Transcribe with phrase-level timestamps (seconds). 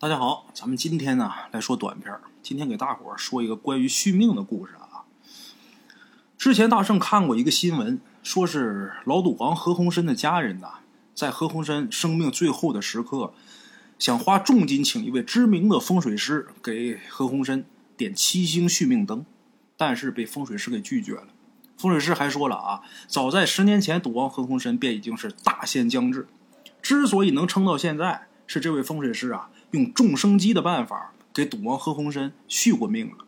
[0.00, 2.20] 大家好，咱们今天呢来说短片儿。
[2.40, 5.02] 今天给大伙儿说一个关于续命的故事啊。
[6.36, 10.74] 之前大圣看过一个新闻，说是老赌王何鸿燊的家人呐，
[11.16, 13.34] 在何鸿燊生命最后的时刻，
[13.98, 17.64] 想花重金请一位知名的风水师给何鸿燊
[17.96, 19.26] 点七星续命灯，
[19.76, 21.26] 但是被风水师给拒绝了。
[21.76, 26.28] 风水师还说了啊，早在十年前，赌王何鸿燊便已经是大限将至，
[26.80, 29.50] 之所以能撑到现在，是这位风水师啊。
[29.70, 33.24] 用众生机的办法给赌王何鸿燊续过命了。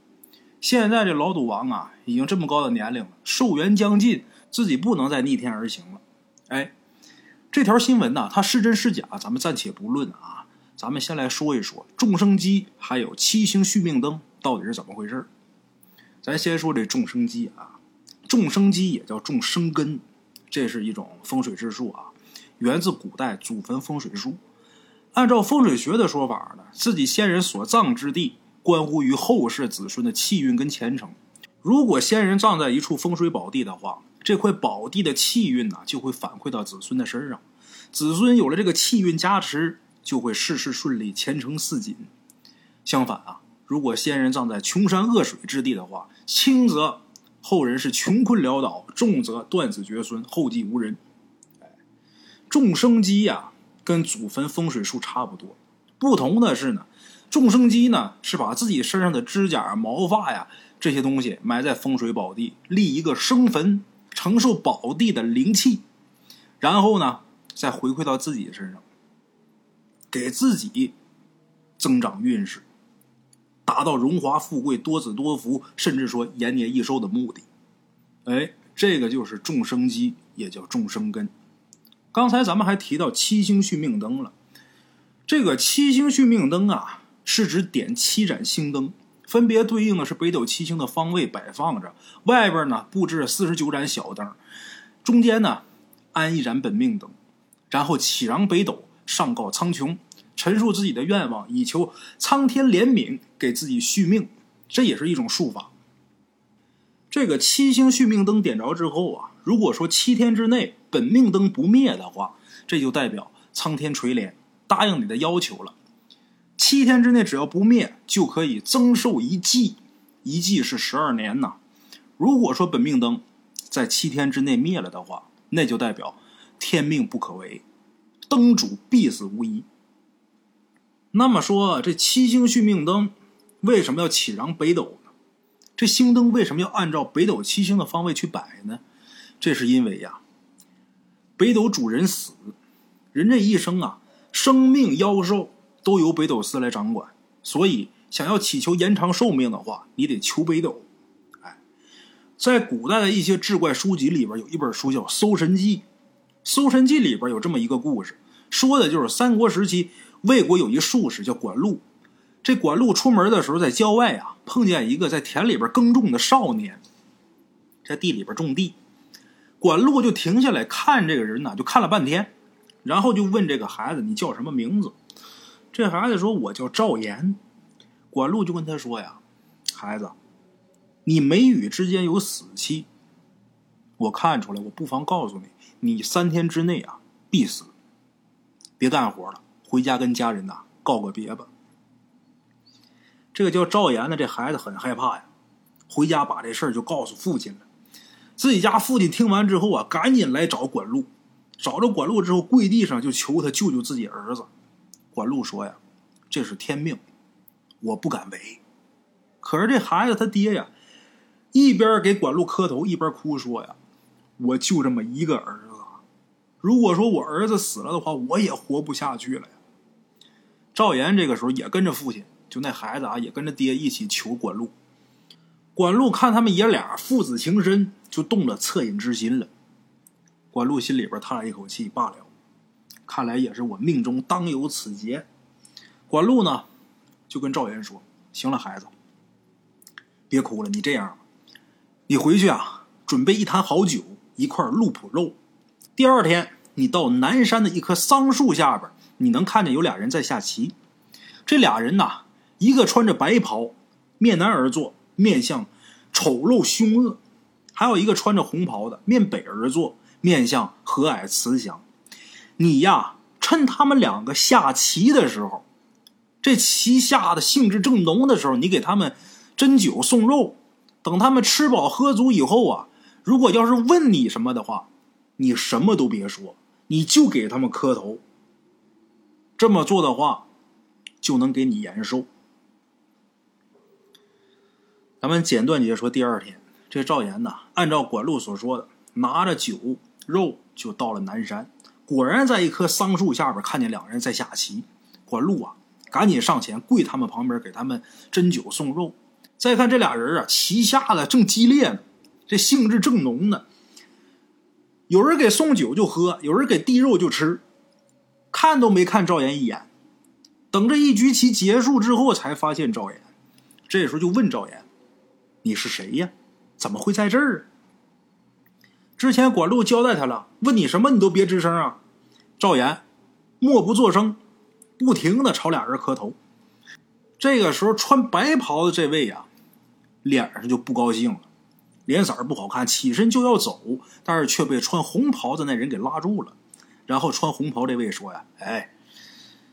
[0.61, 6.01] 现在这老赌王啊，已经这么高的年龄了，寿元将近，自己不能再逆天而行了。
[6.49, 6.73] 哎，
[7.51, 10.47] 这条新闻呢，它是真是假，咱们暂且不论啊。
[10.77, 15.27] 咱们先来说一说众生机还有七星续命灯到底是怎么回事
[16.23, 17.77] 咱先说这众生机啊，
[18.27, 20.01] 众生机也叫众生根，
[20.49, 22.05] 这是一种风水之术啊，
[22.59, 24.39] 源自古代祖坟风水术。
[25.15, 31.11] 按照风水学的说法呢，自己先人所葬之地，关乎于后世子孙的气运跟前程。
[31.63, 37.41] 如果先人葬在一处风水宝地的话，这块宝地的气运呢，就会反馈到子孙的身上。
[37.91, 41.97] 子孙有了这个气运加持，就会事事顺利，前程似锦。
[42.85, 47.01] 相反啊，如果先人葬在穷山恶水之地的话，轻则
[47.43, 50.97] 后人是穷困潦倒，重则断子绝孙，后继无人。
[51.61, 51.67] 哎，
[52.49, 53.51] 众生机呀。
[53.91, 55.57] 跟祖坟风水术差不多，
[55.99, 56.87] 不同的是呢，
[57.29, 60.47] 众生机呢是把自己身上的指甲、毛发呀
[60.79, 65.81] 这些东西埋在风水宝地，立一个生坟，承受宝地的灵气，
[66.61, 67.23] 然后呢
[67.53, 68.81] 再回馈到自己身上，
[70.09, 70.95] 给自己
[71.77, 72.63] 增长运势，
[73.65, 77.43] 达到荣华富贵、多子多福，甚至说延年益寿的目的。
[78.27, 81.29] 哎，这个就是众生机，也叫众生根。
[82.13, 84.33] 刚才咱们还提到七星续命灯了，
[85.27, 88.93] 这个七星续命灯啊，是指点七盏星灯，
[89.27, 91.95] 分别对应的是北斗七星的方位摆放着，
[92.25, 94.33] 外边呢布置四十九盏小灯，
[95.05, 95.63] 中间呢
[96.13, 97.09] 安一盏本命灯，
[97.71, 99.97] 然后启禳北斗，上告苍穹，
[100.35, 104.29] 陈述自己的愿望，以求苍天怜悯，给自己续命，
[104.69, 105.71] 这也是一种术法。
[107.09, 112.35] 这个七星续命灯点着之后啊，如果说七天之内本命灯不灭的话，
[112.67, 114.33] 这就代表苍天垂怜，
[114.67, 115.75] 答应你的要求了。
[116.57, 119.77] 七天之内只要不灭，就可以增寿一季，
[120.25, 121.55] 一季是十二年呐。
[122.17, 123.23] 如果说本命灯
[123.55, 126.17] 在七天之内灭了的话，那就代表
[126.59, 127.63] 天命不可违，
[128.29, 129.65] 灯主必死无疑。
[131.13, 133.11] 那么说，这七星续命灯
[133.63, 135.11] 为什么要启禳北斗呢？
[135.75, 138.81] 这星灯为什么要按照北斗七星的方位去摆呢？
[139.41, 140.21] 这是因为呀，
[141.41, 142.35] 北斗主人死，
[143.15, 145.49] 人这一生啊，生命妖寿
[145.83, 147.09] 都由北斗司来掌管，
[147.43, 150.83] 所以想要祈求延长寿命的话，你得求北斗。
[151.41, 151.57] 哎，
[152.37, 155.77] 在古代的一些志怪书籍里边，有一本书叫《搜神记》，
[156.45, 158.19] 《搜神记》里边有这么一个故事，
[158.51, 159.89] 说的就是三国时期
[160.21, 161.81] 魏国有一术士叫管路。
[162.43, 166.83] 这管路出门的时候，在郊外啊，碰见一个在田里边耕种的少年，
[167.83, 168.75] 在地里边种地。
[169.61, 172.33] 管路就停下来看这个人呢，就看了半天，
[172.83, 174.93] 然后就问这个孩子：“你叫什么名字？”
[175.71, 177.37] 这孩子说：“我叫赵岩。”
[178.09, 179.19] 管路就跟他说：“呀，
[179.75, 180.13] 孩子，
[181.05, 182.87] 你眉宇之间有死气，
[183.99, 185.49] 我看出来，我不妨告诉你，
[185.81, 187.67] 你三天之内啊必死，
[188.79, 191.49] 别干活了，回家跟家人呐告个别吧。”
[193.35, 195.27] 这个叫赵岩的这孩子很害怕呀，
[195.89, 197.61] 回家把这事儿就告诉父亲了。
[198.41, 201.05] 自己家父亲听完之后啊，赶紧来找管路，
[201.59, 204.47] 找着管路之后，跪地上就求他救救自己儿子。
[205.13, 205.75] 管路说呀
[206.31, 206.99] ：“这是天命，
[207.81, 208.63] 我不敢违。”
[209.41, 210.71] 可是这孩子他爹呀，
[211.53, 213.77] 一边给管路磕头，一边哭说呀
[214.41, 215.75] ：“我就这么一个儿子，
[216.61, 219.53] 如果说我儿子死了的话，我也活不下去了呀。”
[220.73, 222.25] 赵岩这个时候也跟着父亲。
[222.49, 224.71] 就那孩子啊，也跟着爹一起求管路。
[225.75, 229.49] 管路看他们爷俩父子情深，就动了恻隐之心了。
[230.51, 232.17] 管路心里边叹了一口气，罢了，
[233.07, 235.27] 看来也是我命中当有此劫。
[236.09, 236.65] 管路呢，
[237.29, 238.03] 就跟赵岩说
[238.33, 238.87] ：“行了，孩子，
[240.29, 240.69] 别哭了。
[240.69, 241.17] 你这样吧，
[242.09, 244.01] 你回去啊，准备一坛好酒，
[244.37, 245.35] 一块鹿脯肉。
[245.95, 250.75] 第二天，你到南山的一棵桑树下边，你能看见有俩人在下棋。
[251.47, 252.23] 这俩人呐。”
[252.61, 253.71] 一个穿着白袍，
[254.19, 255.65] 面南而坐，面相
[256.13, 257.17] 丑陋凶恶；
[257.73, 261.83] 还有一个穿着红袍的，面北而坐，面相和蔼慈祥。
[262.57, 265.65] 你呀，趁他们两个下棋的时候，
[266.43, 269.15] 这棋下的兴致正浓的时候，你给他们
[269.57, 270.57] 斟酒送肉，
[271.03, 272.89] 等他们吃饱喝足以后啊，
[273.25, 274.89] 如果要是问你什么的话，
[275.37, 276.55] 你什么都别说，
[276.89, 278.19] 你就给他们磕头。
[279.57, 280.47] 这么做的话，
[281.19, 282.27] 就能给你延寿。
[285.21, 286.60] 咱们简短解说，第二天，
[286.91, 289.97] 这赵岩呐，按照管路所说的，拿着酒
[290.27, 291.71] 肉就到了南山。
[292.05, 294.83] 果然在一棵桑树下边看见两人在下棋。
[295.25, 295.75] 管路啊，
[296.11, 298.03] 赶紧上前跪他们旁边，给他们
[298.33, 299.15] 斟酒送肉。
[299.57, 302.01] 再看这俩人啊，棋下的正激烈呢，
[302.49, 303.67] 这兴致正浓呢。
[305.07, 307.61] 有人给送酒就喝，有人给递肉就吃，
[308.51, 309.89] 看都没看赵岩一眼。
[310.73, 313.23] 等这一局棋结束之后，才发现赵岩。
[313.87, 314.85] 这时候就问赵岩。
[315.63, 316.31] 你是谁呀？
[316.81, 317.67] 怎么会在这儿？
[319.19, 321.99] 之前管路交代他了，问你什么你都别吱声啊。
[322.59, 323.03] 赵岩
[323.59, 324.35] 默不作声，
[324.99, 326.33] 不停的朝俩人磕头。
[327.39, 329.45] 这个时候穿白袍的这位呀，
[330.23, 331.41] 脸上就不高兴了，
[332.07, 336.55] 脸色不好看，起身就要走，但是却被穿红袍的那人给拉住了。
[337.05, 338.95] 然后穿红袍这位说呀：“哎，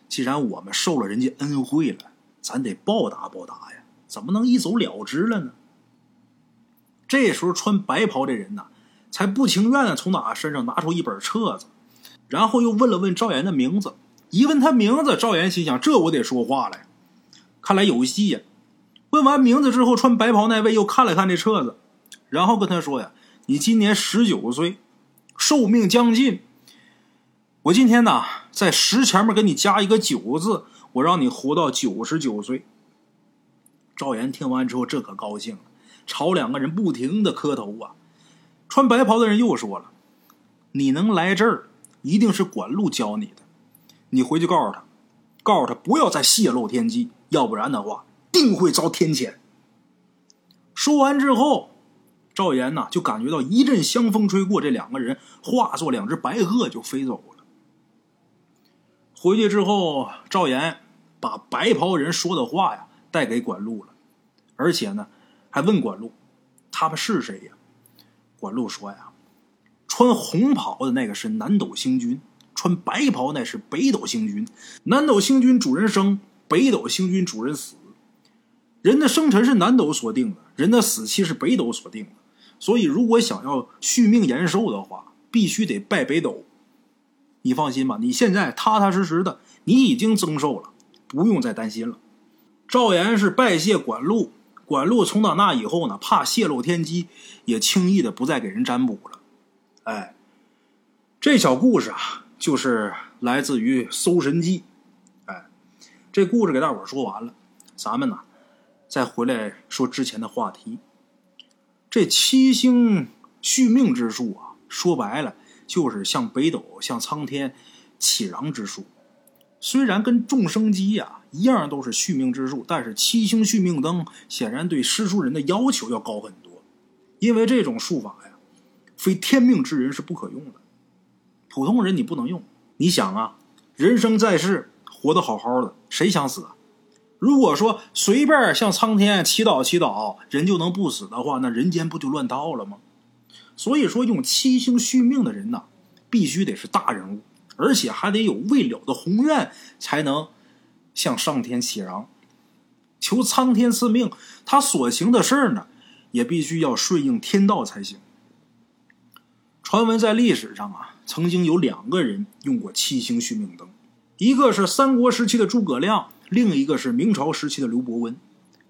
[0.09, 2.11] 既然我们受了人家恩惠了，
[2.41, 5.51] 咱得报答报答呀，怎么能一走了之了呢？”
[7.07, 8.65] 这时候穿白袍这人呐，
[9.09, 11.67] 才不情愿的从哪身上拿出一本册子，
[12.27, 13.95] 然后又问了问赵岩的名字。
[14.29, 16.79] 一问他名字，赵岩心想：这我得说话了，
[17.61, 18.41] 看来有戏呀。
[19.11, 21.77] 问完名字之后，穿白袍那位又看了看这册子，
[22.27, 23.13] 然后跟他说：“呀，
[23.45, 24.77] 你今年十九岁，
[25.37, 26.41] 寿命将近。
[27.63, 32.65] 我今天呐，在十前面给你加一个九字，我让你活到九十九岁。”
[33.95, 35.61] 赵岩听完之后，这可高兴了。
[36.07, 37.91] 朝两个人不停的磕头啊！
[38.69, 39.91] 穿白袍的人又说了
[40.71, 41.67] ：“你能来这儿，
[42.01, 43.43] 一定是管路教你的。
[44.09, 44.83] 你回去告诉他，
[45.43, 49.35] 告诉他不要再泄露天机，要不然的话，定会遭天谴。”
[50.73, 51.71] 说完之后，
[52.33, 57.43] 赵岩呐就感觉到一阵香风吹过，这两个人化作两只白鹤就飞走了。
[59.17, 60.79] 回去之后，赵岩
[61.19, 63.89] 把白袍人说的话呀带给管路了，
[64.55, 65.07] 而且呢。
[65.57, 66.11] 还问管路，
[66.71, 67.53] 他们是谁呀？
[68.39, 69.09] 管路说呀，
[69.87, 72.21] 穿红袍的那个是南斗星君，
[72.53, 74.47] 穿白袍那是北斗星君。
[74.83, 77.75] 南斗星君主人生，北斗星君主人死。
[78.83, 82.11] 人的生辰是南斗所定的，人的死期是北斗所定的。
[82.59, 86.45] 所以，如果想要续命延寿的话，必须得拜北斗。
[87.41, 90.69] 你放心吧，你现在踏踏实实的，你已经增寿了，
[91.07, 91.97] 不用再担心了。
[92.67, 94.33] 赵岩是拜谢管路。
[94.67, 97.07] 管路从打那以后呢，怕泄露天机，
[97.45, 99.19] 也轻易的不再给人占卜了。
[99.83, 100.13] 哎，
[101.21, 104.59] 这小故事啊，就是来自于《搜神记》。
[105.31, 105.45] 哎，
[106.11, 107.33] 这故事给大伙说完了，
[107.77, 108.19] 咱们呢
[108.89, 110.79] 再回来说之前的话题。
[111.89, 113.07] 这七星
[113.41, 115.35] 续命之术啊，说白了
[115.65, 117.55] 就是像北斗、像苍天
[117.97, 118.85] 启禳之术。
[119.59, 121.13] 虽然跟众生机呀。
[121.31, 126.63] 一样都是续命之术，但是七星续命灯显然对施术人的要求要高很多，
[127.19, 128.31] 因为这种术法呀，
[128.95, 130.53] 非天命之人是不可用的，
[131.49, 132.41] 普通人你不能用。
[132.77, 133.35] 你想啊，
[133.75, 136.55] 人生在世，活得好好的，谁想死啊？
[137.19, 142.77] 如果说随便向苍天祈祷祈祷，人就能不死的话，那人间不就乱套了吗？
[143.57, 145.63] 所以说，用七星续命的人呐，
[146.09, 147.19] 必须得是大人物，
[147.57, 150.29] 而且还得有未了的宏愿，才能。
[150.95, 152.09] 向上天祈禳，
[152.99, 154.09] 求苍天赐命。
[154.47, 155.67] 他所行的事儿呢，
[156.09, 157.99] 也必须要顺应天道才行。
[159.61, 163.69] 传闻在历史上啊，曾经有两个人用过七星续命灯，
[164.17, 168.17] 一个是三国时期的诸葛亮，另一个是明朝时期的刘伯温。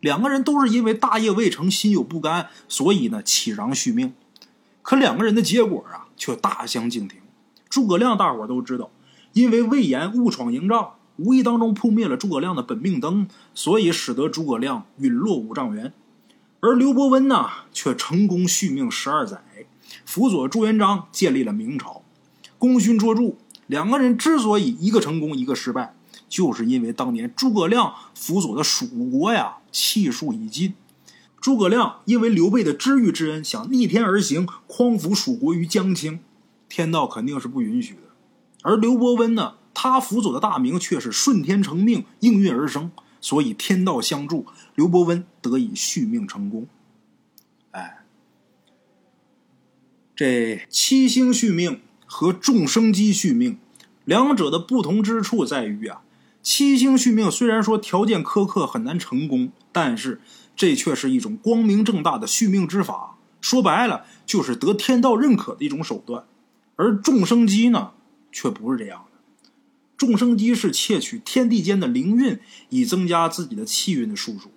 [0.01, 4.13] 两个人都是因为大业未成，心有不甘，所以呢祈禳续命。
[4.82, 7.22] 可两个人的结果啊，却大相径庭。
[7.69, 8.91] 诸葛亮大伙都知道，
[9.33, 10.93] 因为魏延误闯营帐。
[11.17, 15.91] 无意当中扑灭了诸葛亮的本命灯，所以使得诸葛亮陨落五丈原。
[16.59, 19.41] 而刘伯温呢，却成功续命十二载，
[20.05, 22.03] 辅佐朱元璋建立了明朝，
[22.59, 23.33] 功勋卓著。
[23.65, 25.95] 两个人之所以一个成功，一个失败，
[26.29, 30.75] 就是因为当年诸葛亮辅佐的蜀国呀，气数已尽。
[31.41, 36.19] 诸葛亮因为刘备的知遇之恩，想逆天而行，匡扶蜀国于江青，
[36.77, 38.01] 天道肯定是不允许的。
[38.62, 39.55] 而刘伯温呢？
[39.74, 46.67] 他辅佐的大明却是顺天成命，应运而生，所以天道相助，刘伯温得以续命成功。
[47.72, 48.03] 哎，
[50.15, 53.57] 这七星续命和众生机续命，
[54.05, 56.01] 两者的不同之处在于啊，
[56.43, 60.22] 七星续命虽然说条件苛刻，很难成功，但是
[60.55, 63.17] 这却是一种光明正大的续命之法。
[63.41, 66.25] 说白了，就是得天道认可的一种手段。
[66.77, 67.91] 而众生机呢，
[68.31, 69.19] 却不是这样的。
[69.98, 74.51] 众生机是窃取天地间的灵运，以增加自己的气运的数数，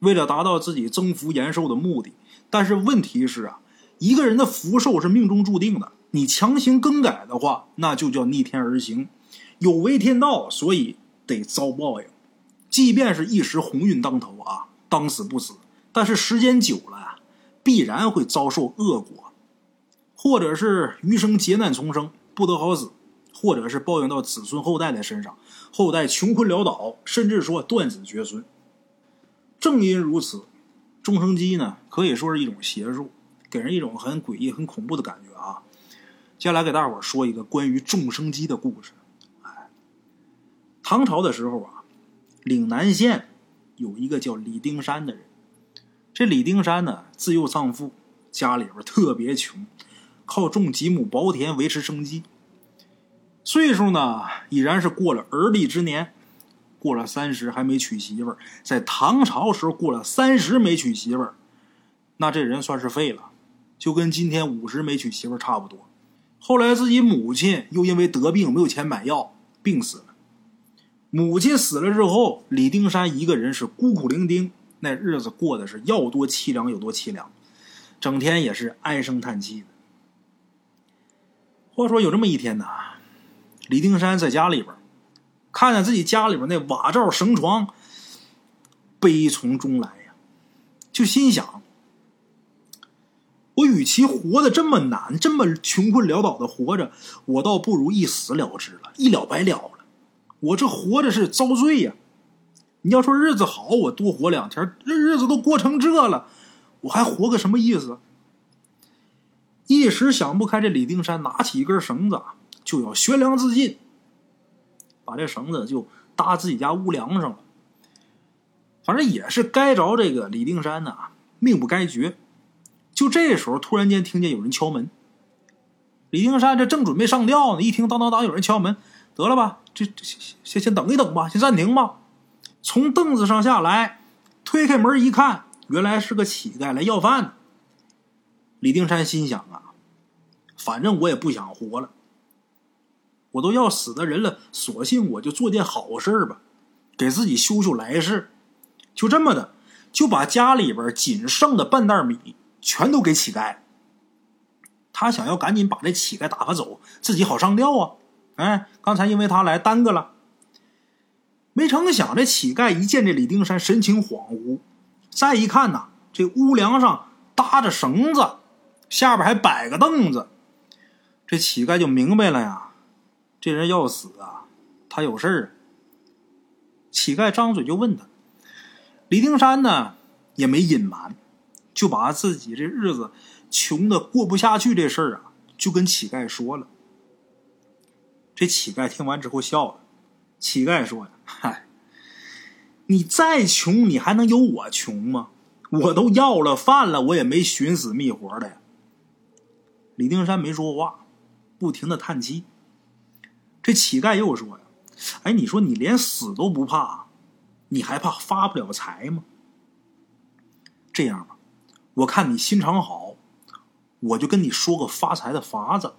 [0.00, 2.12] 为了达到自己增福延寿的目的。
[2.50, 3.60] 但是问题是啊，
[3.98, 9.08] 一个人的福寿是命中注定的，你强行更改的话，那就叫逆天而行，
[9.58, 12.06] 有违天道，所以得遭报应。
[12.70, 15.54] 即便是一时鸿运当头啊，当死不死，
[15.92, 17.16] 但是时间久了，
[17.62, 19.27] 必然会遭受恶果，
[20.20, 22.90] 或者是余生劫难丛生，不得好死，
[23.32, 25.38] 或者是报应到子孙后代的身上，
[25.72, 28.44] 后代穷困潦倒，甚至说断子绝孙。
[29.60, 30.42] 正因如此。
[31.00, 33.10] 众生机呢，可以说是一种邪术，
[33.48, 35.62] 给人一种很诡异、很恐怖的感觉啊。
[36.36, 38.92] 接下来给大伙说一个关于众生机的故事。
[39.42, 39.70] 哎，
[40.82, 41.84] 唐朝的时候啊，
[42.42, 43.28] 岭南县
[43.76, 45.22] 有一个叫李丁山的人。
[46.12, 47.92] 这李丁山呢，自幼丧父，
[48.30, 49.64] 家里边特别穷，
[50.28, 52.22] 靠种几亩薄田维持生计。
[53.42, 56.12] 岁数呢，已然是过了而立之年。
[56.78, 61.34] 过了三十还没娶媳妇儿，在唐朝时候过了三十没娶媳妇儿，
[62.18, 63.30] 那这人算是废了，
[63.76, 65.88] 就跟今天五十没娶媳妇儿差不多。
[66.38, 70.04] 后来自己母亲又因为得病没有钱买药，病死了。
[71.10, 77.32] 母亲死了之后，李丁山一个人是孤苦伶仃，那日子过得是要多凄凉有多凄凉，
[77.98, 79.66] 整天也是唉声叹气的。
[81.78, 82.66] 话说有这么一天呐，
[83.68, 84.74] 李丁山在家里边。
[85.52, 87.68] 看见自己家里边那瓦罩绳床，
[88.98, 90.12] 悲从中来呀，
[90.90, 91.62] 就心想：
[93.54, 96.90] 我与其活得这么难，这么穷困潦倒的活着，
[97.26, 99.84] 我倒不如一死了之了，一了百了了。
[100.40, 101.94] 我这活着是遭罪呀！
[102.82, 106.26] 你要说日子好，我多活两天，这日子都过成这了，
[106.80, 108.00] 我还活个什么意思？
[109.68, 112.20] 一时想不开，这李定山拿起一根绳子，
[112.64, 113.78] 就要悬梁自尽。
[115.04, 117.38] 把这绳子就搭自己家屋梁上了，
[118.84, 120.96] 反正也是该着这个李定山呐，
[121.38, 122.18] 命不该绝。
[122.92, 124.90] 就这时候，突然间听见有人敲门。
[126.10, 128.76] 李定山这正准备上吊呢，一听当当当有人敲门，
[129.14, 130.04] 得了吧，这这
[130.44, 131.96] 先先等一等吧，先暂停吧。
[132.60, 134.00] 从凳子上下来，
[134.44, 137.34] 推开门一看，原来是个乞丐来要饭的。
[138.60, 139.74] 李定山心想啊，
[140.56, 141.90] 反正我也不想活了。
[143.32, 146.40] 我都要死的人了，索性我就做件好事吧，
[146.96, 148.30] 给自己修修来世。
[148.94, 149.52] 就这么的，
[149.92, 153.58] 就把家里边仅剩的半袋米全都给乞丐。
[154.92, 157.92] 他想要赶紧把这乞丐打发走，自己好上吊啊！
[158.34, 160.12] 哎，刚才因为他来耽搁了。
[161.52, 164.58] 没成想，这乞丐一见这李丁山，神情恍惚，
[165.10, 168.20] 再一看呐，这屋梁上搭着绳子，
[168.88, 170.28] 下边还摆个凳子，
[171.26, 172.70] 这乞丐就明白了呀。
[173.40, 174.46] 这人要死啊！
[174.88, 175.54] 他有事儿。
[176.90, 178.08] 乞丐张嘴就问他，
[179.08, 179.94] 李丁山呢
[180.34, 181.14] 也没隐瞒，
[181.72, 183.12] 就把自己这日子
[183.50, 186.66] 穷的过不下去这事儿啊，就跟乞丐说了。
[188.34, 189.80] 这乞丐听完之后笑了。
[190.38, 191.66] 乞丐说：“嗨，
[192.86, 195.28] 你再穷，你还能有我穷吗？
[195.70, 198.60] 我都要了饭了，我也没寻死觅活的呀。”
[199.98, 201.00] 李丁山没说话，
[201.58, 202.44] 不停的叹气。
[203.60, 204.60] 这乞丐又说呀
[205.24, 207.06] ：“哎，你说你连死都不怕，
[207.70, 209.24] 你还怕发不了财吗？
[210.92, 211.36] 这样吧，
[211.94, 213.16] 我看你心肠好，
[213.98, 215.94] 我就跟你说个发财的法子。”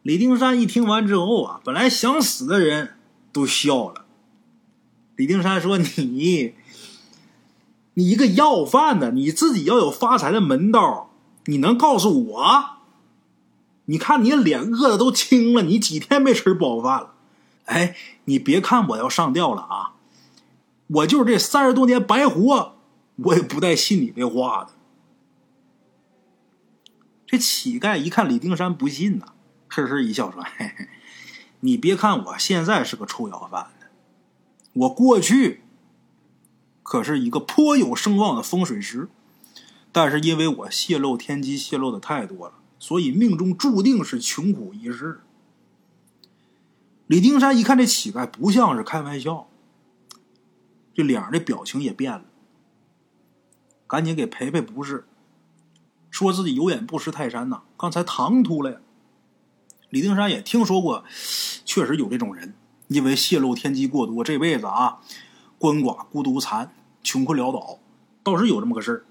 [0.00, 2.96] 李丁山一听完之后啊，本来想死的人
[3.30, 4.06] 都笑了。
[5.16, 6.54] 李丁山说：“你，
[7.92, 11.10] 你一个要饭的，你自己要有发财的门道，
[11.46, 12.64] 你能告诉我？”
[13.86, 17.14] 你看你脸饿的都青了，你几天没吃饱饭了？
[17.66, 19.92] 哎，你别看我要上吊了啊，
[20.86, 22.76] 我就是这三十多年白活，
[23.16, 24.70] 我也不带信你这话的。
[27.26, 29.34] 这乞丐一看李丁山不信呐，
[29.68, 30.88] 呵呵一笑说：“嘿嘿，
[31.60, 33.88] 你别看我现在是个臭要饭的，
[34.72, 35.62] 我过去
[36.82, 39.10] 可是一个颇有声望的风水师，
[39.94, 45.20] 但是因为我泄露天机泄露的太多了。”所以命中注定是穷苦一世。
[47.06, 49.48] 李丁山一看这乞丐不像是开玩笑，
[50.92, 52.24] 这脸上的表情也变了，
[53.86, 55.06] 赶紧给赔赔不是，
[56.10, 58.78] 说自己有眼不识泰山呐，刚才唐突了呀。
[59.88, 61.04] 李丁山也听说过，
[61.64, 62.52] 确实有这种人，
[62.88, 65.00] 因为泄露天机过多，这辈子啊，
[65.58, 67.78] 鳏寡孤独残，穷困潦倒，
[68.22, 69.04] 倒是有这么个事儿。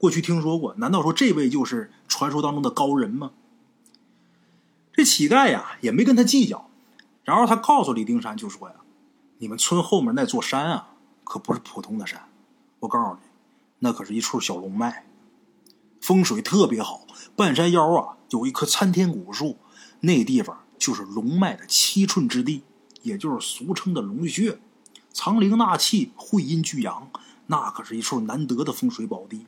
[0.00, 3.32] 过去听说过，难道说这位就是传说当中的高人吗？
[4.94, 6.70] 这乞丐呀，也没跟他计较。
[7.22, 8.76] 然后他告诉李丁山，就说呀
[9.36, 10.88] ：“你们村后面那座山啊，
[11.22, 12.30] 可不是普通的山。
[12.78, 13.20] 我告诉你，
[13.80, 15.04] 那可是一处小龙脉，
[16.00, 17.06] 风水特别好。
[17.36, 19.58] 半山腰啊，有一棵参天古树，
[20.00, 22.62] 那地方就是龙脉的七寸之地，
[23.02, 24.58] 也就是俗称的龙穴，
[25.12, 27.10] 藏灵纳气，会阴聚阳，
[27.48, 29.44] 那可是一处难得的风水宝地。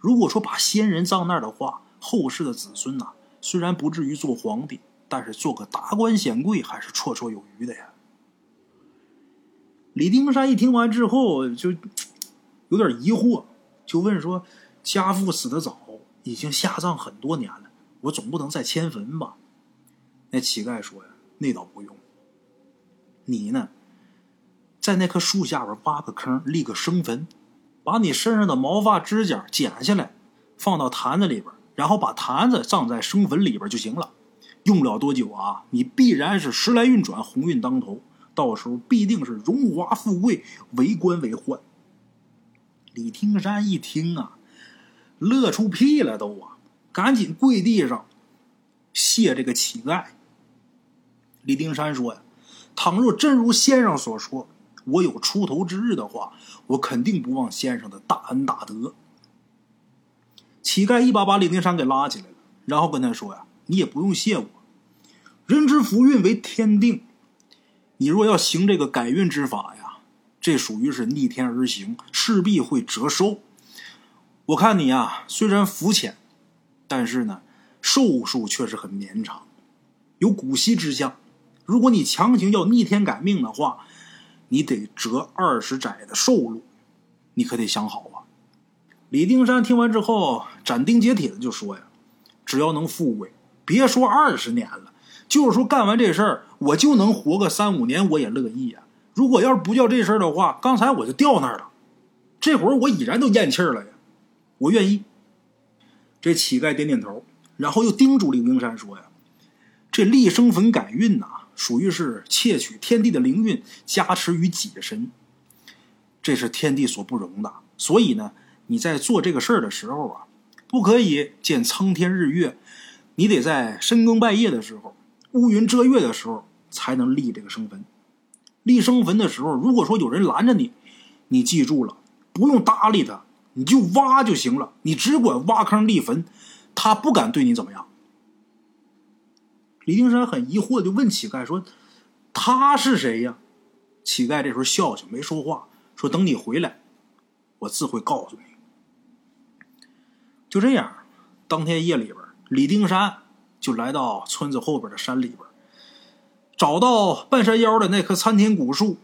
[0.00, 4.80] 如果说把先人葬那儿的话，后世的子孙呐，虽然不至于做皇帝。”
[5.12, 7.90] 但是做个达官显贵还是绰绰有余的呀。
[9.92, 11.72] 李丁山一听完之后就
[12.68, 13.42] 有点疑惑，
[13.84, 14.46] 就问说
[14.84, 15.80] ：“家父死的早，
[16.22, 19.34] 已经下葬很多年了，我总不能再迁坟吧？”
[20.30, 21.96] 那乞丐说：“呀，那倒不用。
[23.24, 23.70] 你呢，
[24.80, 27.26] 在那棵树下边挖个坑，立个生坟，
[27.90, 30.12] 把你身上的毛发指甲剪下来，
[30.56, 34.12] 放到坛子里边，然后把坛子葬在生坟里边就行了。”
[34.62, 38.00] 用不了多久啊，你必然是时来运转，鸿运当头，
[38.32, 40.44] 到时候必定是荣华富贵，
[40.76, 41.58] 为官为宦。
[42.94, 44.36] 李听山一听啊，
[45.18, 46.58] 乐出屁了都啊，
[46.92, 48.06] 赶紧跪地上
[48.92, 50.04] 谢这个乞丐。
[51.42, 52.22] 李丁山说呀
[52.76, 54.46] ：“倘若真如先生所说，
[54.84, 56.32] 我有出头之日的话，
[56.68, 58.94] 我肯定不忘先生的大恩大德。”
[60.62, 62.34] 乞丐一把把李丁山给拉起来了，
[62.66, 63.44] 然后跟他说呀。
[63.66, 64.46] 你也不用谢我。
[65.46, 67.04] 人之福运为天定，
[67.98, 69.98] 你若要行这个改运之法呀，
[70.40, 73.38] 这属于是逆天而行，势必会折寿。
[74.46, 76.16] 我看你呀，虽然肤浅，
[76.88, 77.42] 但是呢，
[77.80, 79.42] 寿数却是很绵长，
[80.18, 81.14] 有古稀之相。
[81.64, 83.86] 如果你强行要逆天改命的话，
[84.50, 86.62] 你得折二十载的寿路，
[87.34, 88.28] 你可得想好啊。
[89.08, 91.82] 李丁山听完之后，斩钉截铁的就说呀
[92.46, 93.32] ：“只要能富贵。”
[93.64, 94.92] 别说二十年了，
[95.28, 98.80] 就是说干完这事儿，我就能活个三五年，我也乐意呀。
[99.14, 101.68] 如果要是不叫这事儿的话，刚才我就掉那儿了。
[102.40, 103.92] 这会儿我已然都咽气儿了呀，
[104.58, 105.04] 我愿意。
[106.20, 107.24] 这乞丐点点头，
[107.56, 109.04] 然后又叮嘱李丁山说：“呀，
[109.92, 111.26] 这立生坟改运呐，
[111.60, 115.10] 属于是窃取天地的灵运，加持于己的身，
[116.22, 117.52] 这是天地所不容的。
[117.76, 118.32] 所以呢，
[118.68, 120.24] 你在做这个事儿的时候啊，
[120.66, 122.56] 不可以见苍天日月。”
[123.16, 124.96] 你得在深更半夜的时候，
[125.32, 127.84] 乌云遮月的时候，才能立这个生坟。
[128.62, 130.72] 立生坟的时候，如果说有人拦着你，
[131.28, 131.98] 你记住了，
[132.32, 134.72] 不用搭理他，你就挖就行了。
[134.80, 136.24] 你只管挖坑立坟，
[136.74, 137.86] 他不敢对你怎么样。
[139.90, 141.64] 李丁山很疑惑，就问乞丐说
[142.32, 143.38] ：“他是谁呀？”
[144.04, 146.78] 乞丐这时候笑笑，没说话，说：“等你回来，
[147.58, 148.42] 我自会告诉你。”
[150.48, 150.98] 就这样，
[151.48, 152.18] 当天夜里边。
[152.48, 153.16] 李丁山
[153.58, 155.40] 就来到村子后边的山里边，
[156.56, 158.98] 找到半山腰的那棵参天古树，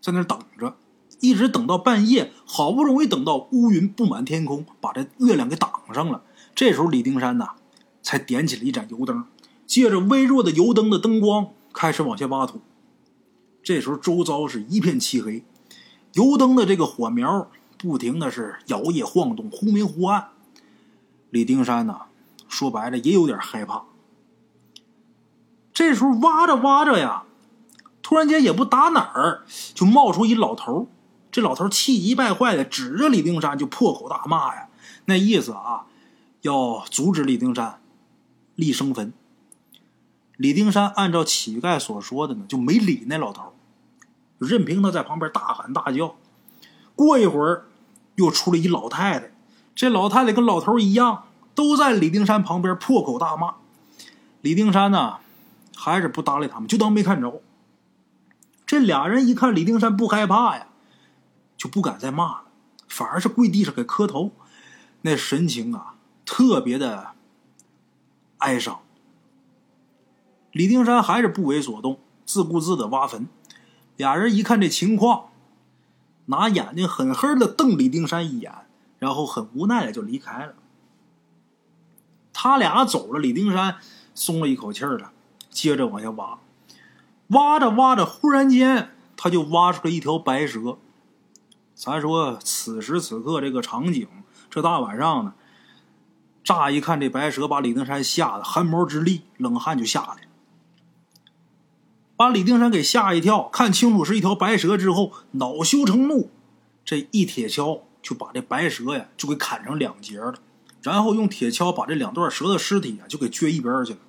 [0.00, 0.76] 在那等着，
[1.20, 6.24] 一直等到半夜，好不容易等到乌云布满天空，把这月亮给挡上了。
[6.56, 7.50] 这时候，李丁山呐，
[8.02, 9.24] 才点起了一盏油灯，
[9.68, 12.60] 借着微弱的油灯的灯光，开始往下挖土。
[13.62, 15.44] 这时候，周遭是一片漆黑，
[16.14, 20.30] 油灯的这个火苗不停的是摇曳晃动，忽明忽暗。
[21.30, 22.06] 李丁山呐。
[22.50, 23.82] 说白了也有点害怕。
[25.74, 27.24] 这时候挖着挖着呀，
[28.00, 29.42] 突然间也不打哪儿，
[29.74, 30.88] 就冒出一老头
[31.30, 34.68] 这老头气急败坏的指着李丁山就破口大骂呀，
[35.04, 35.84] 那意思啊，
[36.40, 37.78] 要阻止李丁山
[38.54, 39.12] 立生坟。
[40.38, 43.52] 李丁山按照乞丐所说的呢，就没理那老头
[44.38, 46.16] 任凭他在旁边大喊大叫。
[46.96, 47.66] 过一会儿，
[48.14, 49.32] 又出来一老太太，
[49.74, 51.24] 这老太太跟老头一样。
[51.54, 53.56] 都在李丁山旁边破口大骂，
[54.42, 55.16] 李丁山呢，
[55.76, 57.42] 还是不搭理他们，就当没看着。
[58.64, 60.68] 这俩人一看李丁山不害怕呀，
[61.56, 62.42] 就不敢再骂了，
[62.86, 64.30] 反而是跪地上给磕头，
[65.02, 67.08] 那神情啊，特别的
[68.36, 68.78] 哀伤。
[70.58, 73.28] 李丁山还是不为所动，自顾自的挖坟。
[73.94, 75.26] 俩人一看这情况，
[76.24, 78.52] 拿眼睛狠狠的瞪李丁山一眼，
[78.98, 80.54] 然后很无奈的就离开了。
[82.32, 83.76] 他俩走了，李丁山
[84.16, 85.12] 松了一口气儿了，
[85.48, 86.40] 接着往下挖，
[87.28, 90.78] 挖着挖着，忽然间他就挖出了一条白蛇。
[91.72, 94.08] 咱说此时此刻这个场景，
[94.50, 95.34] 这大晚上的，
[96.42, 100.27] 乍一看这白蛇，把李丁山吓得汗毛直立，冷汗就下来。
[102.18, 103.44] 把李丁山给吓一跳。
[103.44, 106.30] 看清楚是一条白蛇之后，恼羞成怒，
[106.84, 110.34] 这一铁锹就把这白蛇呀就给砍成两截了，
[110.82, 114.00] 然后用铁锹把这两段蛇的尸体啊就给撅一边去了。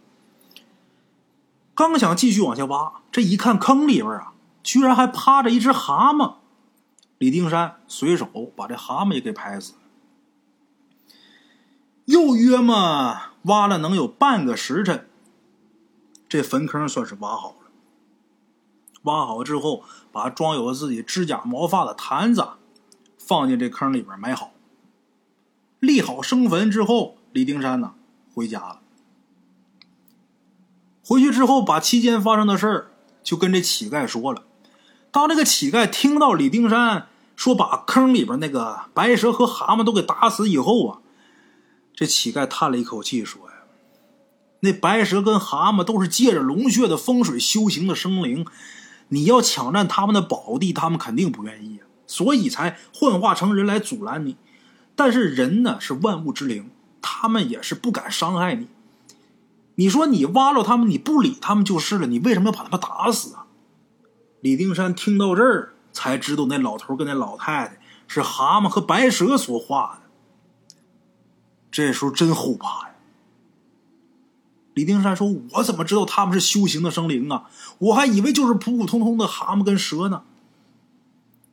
[1.76, 6.38] 刚想继续往下挖，这一看坑里边啊，居然还趴着一只蛤蟆。
[7.19, 9.80] 李丁山随手把这蛤蟆也给拍死了。
[12.06, 15.08] 又约么挖了能有半个时辰，
[16.28, 17.59] 这坟坑算是挖好了。
[19.10, 22.48] 挖好之后，把装有自己指甲毛发的坛子
[23.17, 24.52] 放进这坑里边埋好。
[25.80, 27.93] 立好生坟之后，李丁山呢
[28.34, 28.82] 回家了。
[31.04, 32.91] 回去之后，把期间发生的事儿
[33.24, 34.43] 就跟这乞丐说了。
[35.12, 41.00] 当这个乞丐听到李丁山说把坑里边那个白蛇和蛤蟆都给打死以后啊，
[41.95, 43.54] 这乞丐叹了一口气说：“呀，
[44.60, 48.45] 那白蛇跟蛤蟆都是借着龙穴的风水修行的生灵，
[49.10, 54.38] 你要抢占他们的宝地，他们肯定不愿意，所以才幻化成人来阻拦你。
[54.95, 58.67] 但是人呢是万物之灵，他们也是不敢伤害你。”
[59.76, 62.06] 你说你挖了他们，你不理他们就是了。
[62.06, 63.45] 你为什么要把他们打死啊？
[64.41, 70.10] 李丁山听到这儿，才知道那老头跟那老太太是蛤蟆和白蛇所化的。
[71.72, 72.88] 这时候真后怕呀！
[74.80, 77.50] 李丁山说：“我怎么知道他们是修行的生灵啊？
[77.80, 80.22] 我还以为就是普普通通的蛤蟆跟蛇呢。”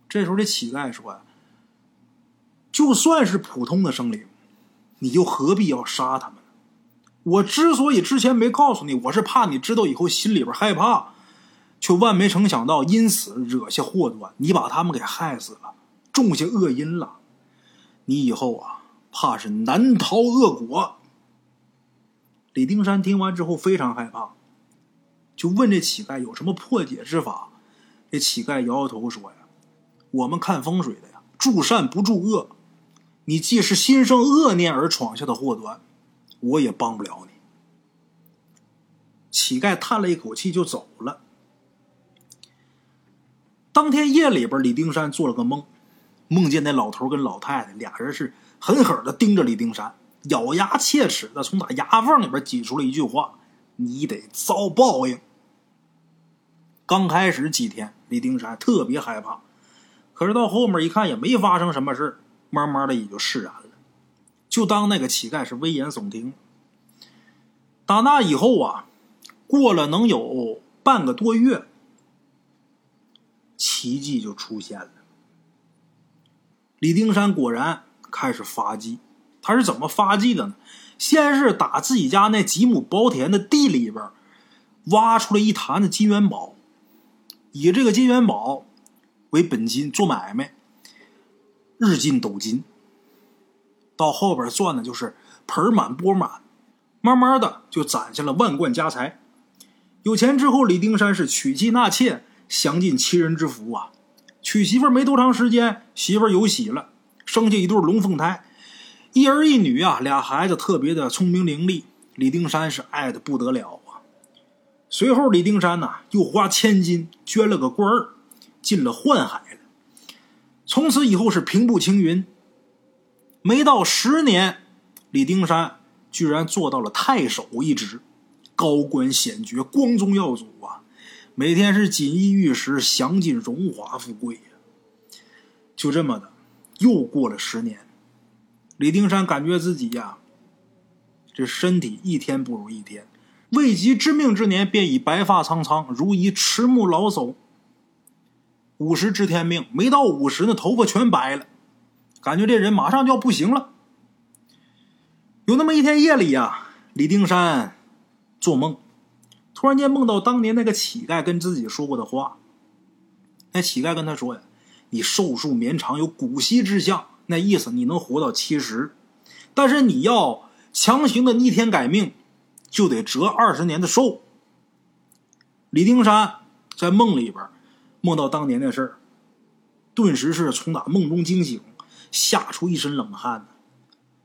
[0.08, 1.22] 这时候这乞丐说：“呀，
[2.70, 4.26] 就算是普通的生灵，
[5.00, 6.36] 你又何必要杀他们？”
[7.24, 11.08] 我之所以之前没告诉你，我是怕你知道以后心里边害怕，
[11.80, 15.72] 却万没成想到因此惹下祸端，你把他们给害死了，
[16.12, 17.14] 种下恶因了，
[18.04, 20.98] 你以后啊，怕是难逃恶果。
[22.56, 24.30] 李丁山听完之后非常害怕，
[25.36, 27.50] 就问这乞丐有什么破解之法。
[28.10, 29.36] 这乞丐摇摇头说呀
[30.10, 32.56] ：“我们看风水的呀，助善不助恶，
[33.26, 35.82] 你既是心生恶念而闯下的祸端。”
[36.40, 37.32] 我也帮不了你。
[39.30, 41.20] 乞丐叹了一口气就走了。
[43.70, 45.64] 当天夜里边，李丁山做了个梦，
[46.28, 49.94] 梦见那老头跟老太太俩人是狠狠的盯着李丁山，
[50.28, 53.38] 咬牙切齿的从那牙缝里边挤出了一句话
[53.76, 55.20] ：“你得遭报应。”
[56.86, 59.40] 刚开始几天，李丁山特别害怕，
[60.14, 63.62] 可是到后面一看也没发生什么事慢慢的也就释然了。
[64.48, 66.32] 就当那个乞丐是危言耸听。
[67.84, 68.86] 打那以后啊，
[69.46, 71.66] 过了能有半个多月，
[73.56, 74.90] 奇迹就出现了。
[76.78, 78.98] 李丁山果然开始发迹。
[79.46, 80.54] 他是怎么发迹的呢？
[80.98, 84.04] 先是打自己家那几亩薄田的地里边
[84.86, 86.54] 挖出来一坛子金元宝，
[87.52, 88.64] 以这个金元宝
[89.30, 90.52] 为本金做买卖，
[91.78, 92.64] 日进斗金。
[93.96, 95.14] 到后边赚的就是
[95.46, 96.42] 盆满钵满，
[97.00, 99.20] 慢慢的就攒下了万贯家财。
[100.02, 103.92] 有钱之后，李丁山是娶妻纳妾，享尽其人之福啊！
[104.42, 106.88] 娶媳妇没多长时间，媳妇有喜了，
[107.24, 108.44] 生下一对龙凤胎，
[109.16, 111.84] 一儿一女啊，俩孩子特别的聪明伶俐，
[112.16, 114.04] 李丁山是爱的不得了啊。
[114.90, 118.10] 随后，李丁山呢又花千金捐了个官儿，
[118.60, 119.60] 进了宦海了，
[120.66, 122.26] 从此以后是平步青云。
[123.40, 124.58] 没到十年，
[125.10, 128.00] 李丁山居然做到了太守一职，
[128.54, 130.84] 高官显爵，光宗耀祖啊！
[131.34, 134.40] 每天是锦衣玉食，享尽荣华富贵呀。
[135.74, 136.32] 就这么的，
[136.80, 137.85] 又过了十年，
[138.76, 140.18] 李丁山感觉自己呀，
[141.32, 143.06] 这身体一天不如一天，
[143.50, 147.34] 未及知命之年，便已白发苍苍，如一迟暮老叟。
[148.78, 151.46] 五十知天命，没到五十，呢头发全白了。
[152.20, 153.70] 感觉这人马上就要不行了。
[155.46, 157.78] 有那么一天夜里呀，李丁山
[158.38, 158.76] 做梦，
[159.54, 162.36] 突然间梦到当年那个乞丐跟自己说过的话。
[163.52, 164.42] 那乞丐跟他说呀
[164.90, 168.94] ：“你寿数绵长，有古稀之相，那意思你能活到七十，
[169.54, 172.12] 但是你要强行的逆天改命，
[172.70, 174.22] 就得折二十年的寿。”
[175.70, 176.36] 李丁山
[176.76, 177.44] 在梦里边
[178.00, 178.96] 梦到当年的事儿，
[179.94, 181.60] 顿时是从那梦中惊醒。
[182.12, 183.46] 吓出一身冷汗呢。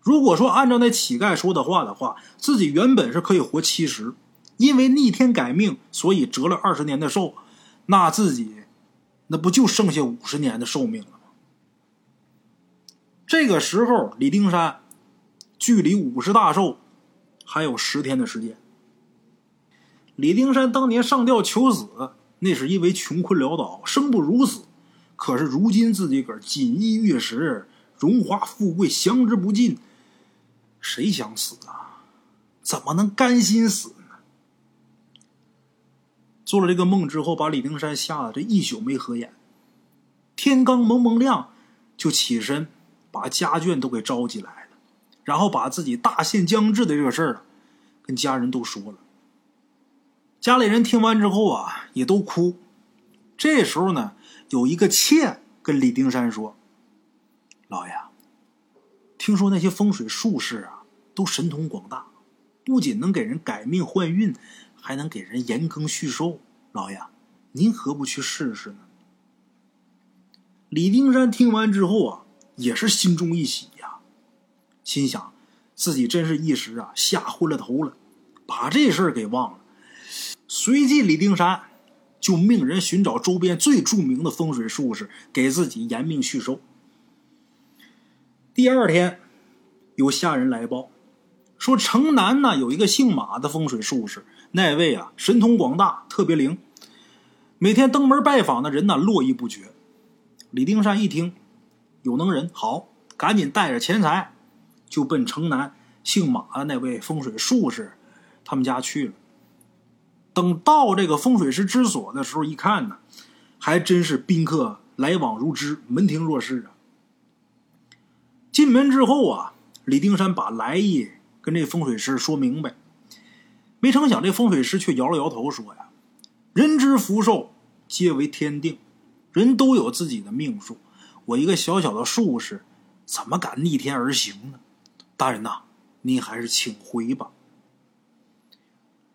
[0.02, 4.14] 如果说按照那乞丐说的话的话，自己原本是可以活七十，
[4.58, 7.34] 因为逆天改命，所以折了二十年的寿，
[7.88, 8.54] 那自己
[9.28, 11.20] 那不就剩下五十年的寿命了？
[13.32, 14.82] 这个时候，李丁山
[15.58, 16.80] 距离五十大寿
[17.46, 18.58] 还有十天的时间。
[20.18, 21.88] 李丁山当年上吊求死，
[22.40, 24.64] 那是因为穷困潦倒，生不如死。
[25.16, 29.78] 可是如今自己个儿锦衣玉食，荣华富贵享之不尽，
[30.82, 32.04] 谁想死啊？
[32.62, 34.18] 怎么能甘心死呢？
[36.44, 39.34] 做了这个梦之后，把李丁山吓得这一宿没合眼。
[40.36, 41.54] 天刚蒙蒙亮，
[41.96, 42.68] 就起身
[43.12, 44.78] 把家眷都给召集来了，
[45.24, 47.44] 然后把自己大限将至的这个事儿啊，
[48.02, 48.98] 跟家人都说了。
[50.40, 52.58] 家里人听完之后啊，也都哭。
[53.38, 54.14] 这时候呢，
[54.50, 56.56] 有一个妾跟李丁山说
[57.70, 57.94] ：“老爷，
[59.18, 62.08] 听说那些风水术士啊，都神通广大，
[62.66, 64.36] 不仅能给人改命换运，
[64.80, 66.40] 还能给人延更续寿。
[66.72, 67.00] 老爷，
[67.52, 68.78] 您何不去试试呢？”
[70.70, 72.22] 李丁山听完之后啊，
[72.56, 73.96] 也是心中一喜呀，
[74.84, 75.34] 心想
[75.76, 77.94] 自己真是一时啊吓昏了头了，
[78.46, 79.60] 把这事儿给忘了。
[80.48, 81.64] 随即，李丁山
[82.20, 86.60] 就命人寻找周边最著名的风水术士，给自己延命续寿。
[88.54, 89.22] 第二天，
[89.96, 90.90] 有下人来报，
[91.58, 96.58] 说城南呢有一个姓马的风水术士，那位啊神通广大，特别灵，
[97.58, 99.72] 每天登门拜访的人呢络绎不绝。
[100.52, 101.34] 李丁山一听，
[102.04, 104.34] 有能人，好，赶紧带着钱财，
[104.90, 107.94] 就奔城南姓马的那位风水术士
[108.44, 109.14] 他们家去了。
[110.34, 112.98] 等到这个风水师之所的时候，一看呢，
[113.60, 116.72] 还真是宾客来往如织，门庭若市啊。
[118.52, 119.54] 进门之后啊，
[119.86, 121.10] 李丁山把来意
[121.42, 122.76] 跟这风水师说明白，
[123.80, 125.90] 没成想这风水师却摇了摇头说呀
[126.54, 127.52] ：“人之福寿
[127.88, 128.78] 皆为天定，
[129.32, 130.78] 人都有自己的命数，
[131.26, 132.64] 我一个小小的术士，
[133.06, 134.60] 怎么敢逆天而行呢？
[135.16, 135.62] 大人呐，
[136.02, 137.32] 您还是请回吧。”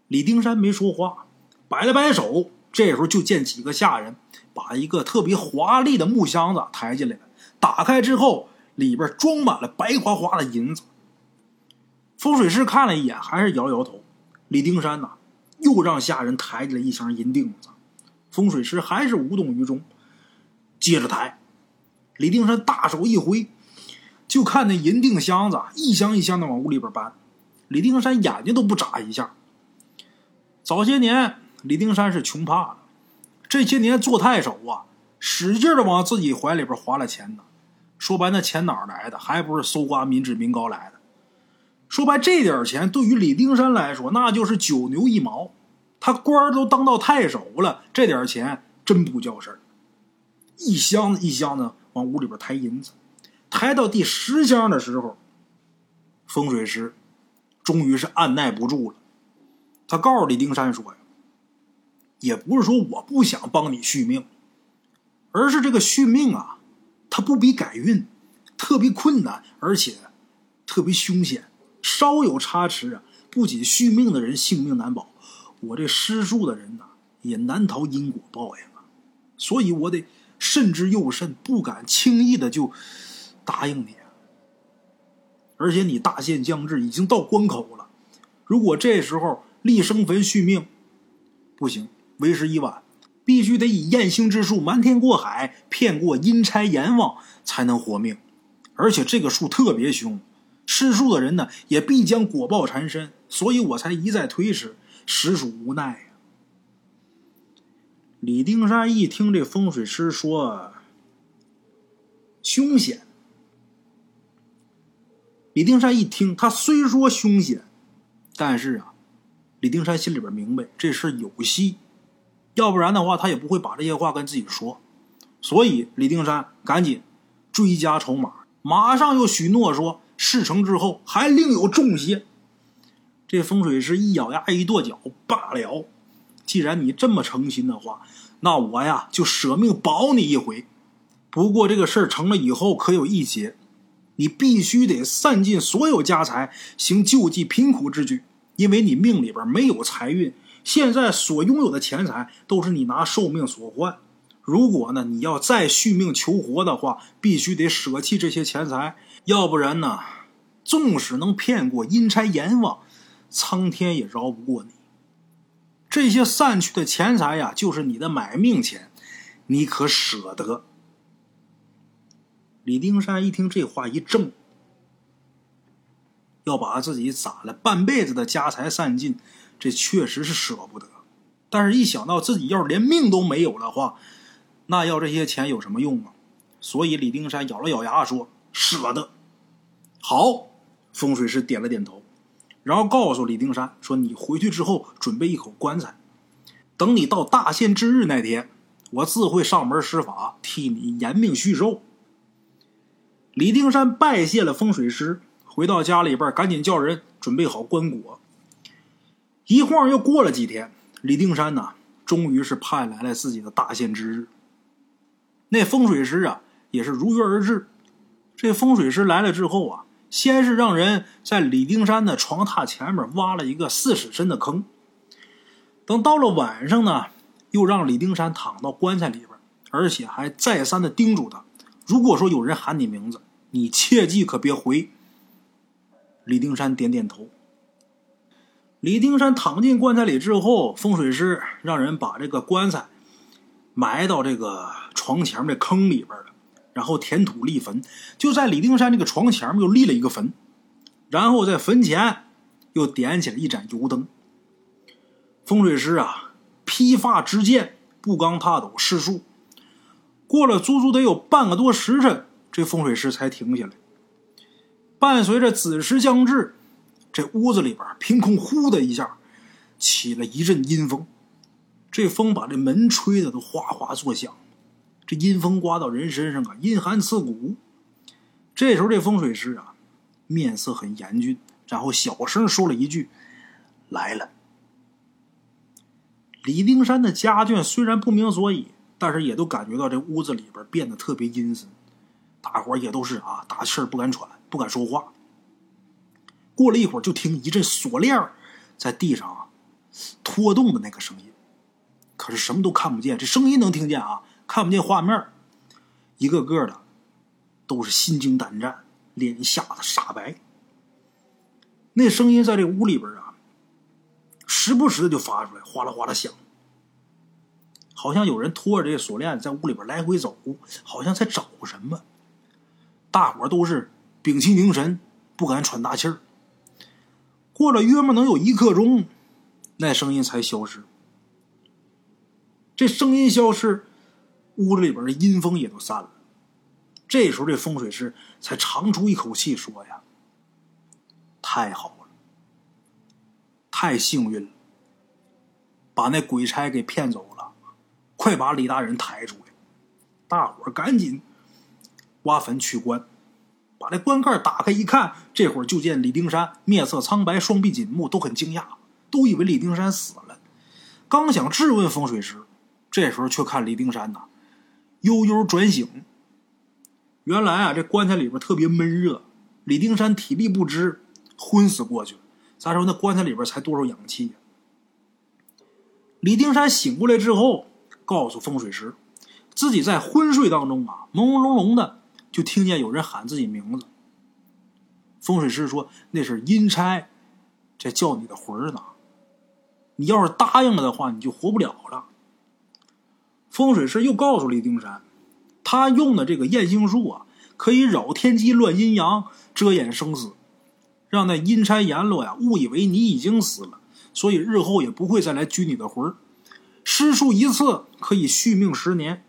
[0.08, 1.26] 李丁山没说话，
[1.68, 2.50] 摆了摆手。
[2.72, 4.16] 这时候就见几个下人
[4.52, 7.22] 把一个特别华丽的木箱子抬进来了。
[7.58, 10.82] 打开之后，里边装满了白花花的银子。
[12.18, 14.02] 风水师看了一眼，还是摇摇头。
[14.48, 15.12] 李丁山呐，
[15.60, 17.70] 又让下人抬进来一箱银锭子。
[18.30, 19.82] 风水师还是无动于衷。
[20.78, 21.38] 接着抬，
[22.16, 23.48] 李丁山大手一挥，
[24.26, 27.12] 就看那银锭箱子一箱一箱的往屋里边搬。
[27.68, 29.34] 李丁山眼睛都不眨一下。
[30.62, 32.76] 早些年，李丁山是穷怕了。
[33.48, 34.84] 这些年做太守啊，
[35.18, 37.42] 使劲的往自己怀里边划了钱呢。
[37.98, 39.18] 说白，那钱哪儿来的？
[39.18, 41.00] 还不是搜刮民脂民膏来的。
[41.88, 45.52] 说白，这点钱对于李丁山来说，那就是九牛一毛。
[45.98, 49.60] 他官都当到太守了，这点钱真不叫事儿。
[50.58, 52.92] 一箱子一箱子往屋里边抬银子，
[53.48, 55.16] 抬到第十箱的时候，
[56.26, 56.94] 风水师
[57.64, 58.96] 终于是按耐不住了。
[59.88, 60.98] 他告诉李丁山说：“呀，
[62.20, 64.26] 也不是说我不想帮你续命，
[65.32, 66.58] 而是这个续命啊，
[67.08, 68.06] 它不比改运，
[68.58, 69.94] 特别困难，而且
[70.66, 71.48] 特别凶险。
[71.80, 75.14] 稍有差池啊，不仅续命的人性命难保，
[75.60, 76.84] 我这施术的人呐，
[77.22, 78.84] 也难逃因果报应啊。
[79.38, 80.04] 所以我得
[80.46, 82.70] 慎之又慎，不敢轻易的就
[83.44, 83.96] 答应你。
[85.56, 87.88] 而且你大限将至，已经到关口了，
[88.44, 90.68] 如果这时候……”立生坟续命，
[91.56, 92.84] 不行，为时已晚，
[93.24, 98.16] 必须得以验星之术瞒天过海，骗过阴差阎王，才能活命。
[98.76, 100.20] 而且这个术特别凶，
[100.66, 106.05] 施术的人呢也必将果报缠身，所以我才一再推迟，实属无奈。
[108.26, 110.72] 李丁山一听这风水师说
[112.42, 113.06] 凶险，
[115.52, 117.62] 李丁山一听，他虽说凶险，
[118.34, 118.94] 但是啊。
[119.60, 121.76] 李丁山心里边明白这事有戏，
[122.54, 124.80] 要不然的话他也不会把这些话跟自己说。
[125.40, 127.02] 所以李丁山赶紧
[127.52, 132.26] 追加筹码，马上又许诺说事成之后还另有重谢。
[133.28, 135.86] 这风水师一咬牙一跺脚，罢了。
[136.46, 138.00] 既然你这么诚心的话，
[138.40, 140.64] 那我呀就舍命保你一回。
[141.28, 143.56] 不过这个事儿成了以后可有一劫，
[144.14, 148.22] 你必须得散尽所有家财，行救济贫苦之举。
[148.56, 150.32] 因为你命里边没有财运，
[150.64, 153.98] 现在所拥有的钱财都是你拿寿命所换。
[154.40, 159.98] 如果呢你要再续命求活的话，必须得舍弃这些钱财，要不然呢，
[160.64, 162.78] 纵使能骗过阴差阎王，
[163.28, 164.70] 苍天也饶不过你。
[165.96, 168.90] 这些散去的钱财呀，就是你的买命钱，
[169.46, 170.66] 你可舍得？
[172.64, 174.32] 李丁山一听这话一怔。
[176.44, 179.16] 要把自己攒了半辈子的家财散尽，
[179.58, 180.86] 这确实是舍不得。
[181.48, 183.94] 但是，一想到自己要是连命都没有的话，
[184.66, 186.12] 那要这些钱有什么用啊？
[186.60, 189.12] 所以，李丁山咬了咬牙说：“舍得。”
[190.02, 190.50] 好，
[190.92, 192.02] 风水师点了点头，
[192.66, 195.96] 然后告诉李丁山说：“你回去之后准备一口棺材，
[196.76, 198.50] 等你到大限之日那天，
[198.90, 201.80] 我自会上门施法，替你延命续寿。”
[203.34, 208.18] 李丁山拜谢了风水师，回到家里边，赶紧叫人准备好棺椁。
[209.46, 210.72] 一晃又过了几天。
[211.02, 211.74] 李定山呐，
[212.04, 214.26] 终于是盼来了自己的大限之日。
[215.50, 216.40] 那风水师啊，
[216.72, 217.68] 也是如约而至。
[218.34, 224.64] 这风水师来了之后啊，先是让人在李丁山的床榻前面挖了一个四尺深的坑。
[225.84, 227.06] 等到了晚上呢，
[227.50, 229.30] 又让李丁山躺到棺材里边，
[229.70, 231.44] 而且还再三的叮嘱他：
[231.86, 234.90] 如果说有人喊你名字，你切记可别回。
[236.24, 237.28] 李丁山点点头。
[238.80, 242.86] 李丁山躺进棺材里之后，风水师让人把这个棺材
[243.74, 246.18] 埋到这个床前面的坑里边，
[246.76, 247.80] 然后填土立坟。
[248.18, 250.34] 就在李丁山这个床前面又立了一个坟，
[251.08, 252.24] 然后在坟前
[252.74, 254.06] 又点起了一盏油灯。
[255.46, 256.34] 风水师啊，
[256.66, 259.22] 披发执剑，步罡踏斗，施术。
[260.26, 263.72] 过了足足得有半个多时辰，这风水师才停下来。
[264.98, 266.52] 伴随着子时将至。
[267.12, 269.16] 这屋子里边凭空呼的一下，
[269.78, 271.06] 起了一阵阴风，
[271.90, 274.36] 这风把这门吹的都哗哗作响。
[275.06, 277.56] 这阴风刮到人身上啊，阴寒刺骨。
[278.54, 279.74] 这时候这风水师啊，
[280.26, 281.38] 面色很严峻，
[281.68, 283.08] 然后小声说了一句
[283.88, 284.30] ：“来了。”
[286.42, 291.68] 李丁山的家眷虽然不明所以，但是也都感觉到这屋子里边变得特别阴森。
[292.40, 295.12] 大伙也都是啊，大气儿不敢喘，不敢说话。
[296.54, 298.18] 过了一会儿，就听一阵锁链
[298.78, 299.46] 在地上啊
[300.24, 301.32] 拖动的那个声音，
[302.16, 305.26] 可是什么都看不见，这声音能听见啊，看不见画面。
[306.18, 306.80] 一个个的
[307.66, 310.36] 都是心惊胆战，脸吓得煞白。
[311.92, 313.34] 那声音在这屋里边啊，
[314.46, 316.32] 时不时的就发出来，哗啦哗啦响，
[317.94, 320.38] 好像有人拖着这些锁链在屋里边来回走，
[320.82, 322.02] 好像在找什么。
[323.10, 323.90] 大伙都是
[324.22, 325.00] 屏气凝神，
[325.36, 326.20] 不敢喘大气儿。
[327.52, 329.06] 过了约莫能有一刻钟，
[329.78, 330.82] 那声音才消失。
[332.74, 333.86] 这声音消失，
[334.56, 336.10] 屋子里边的阴风也都散了。
[337.08, 340.02] 这时候，这风水师才长出一口气，说：“呀，
[341.40, 342.06] 太好了，
[343.70, 344.48] 太幸运了，
[345.94, 347.52] 把那鬼差给骗走了。
[348.16, 349.52] 快把李大人抬出来！”
[350.26, 351.22] 大伙赶紧
[352.24, 353.06] 挖坟取棺。
[353.78, 358.64] 把那棺盖打开一看，这会儿就见李丁山面色苍白，双臂紧目，都很惊讶，
[359.10, 360.38] 都以为李丁山死了。
[361.08, 362.42] 刚想质问风水师，
[362.90, 364.24] 这时候却看李丁山呐，
[365.06, 366.04] 悠悠转醒。
[367.24, 369.22] 原来啊，这棺材里边特别闷热，
[369.64, 371.00] 李丁山体力不支，
[371.38, 372.20] 昏死过去了。
[372.58, 374.34] 咋说那棺材里边才多少氧气呀？
[376.20, 377.66] 李丁山醒过来之后，
[378.04, 378.94] 告诉风水师，
[379.54, 382.00] 自己在昏睡当中啊，朦朦胧胧的。
[382.32, 383.86] 就听见有人喊自己名字。
[385.22, 387.08] 风水师说：“那是阴差，
[387.78, 388.82] 在叫你的魂呢。
[389.96, 392.04] 你要是答应了的话，你就活不了了。”
[393.56, 395.00] 风水师又告诉李丁山，
[395.64, 397.24] 他用的这个验星术啊，
[397.56, 400.34] 可以扰天机、乱阴阳、遮掩生死，
[401.08, 403.80] 让那阴差阎罗呀误以为你已经死了，
[404.12, 406.16] 所以日后也不会再来拘你的魂儿。
[406.84, 409.24] 施术一次可以续命十年。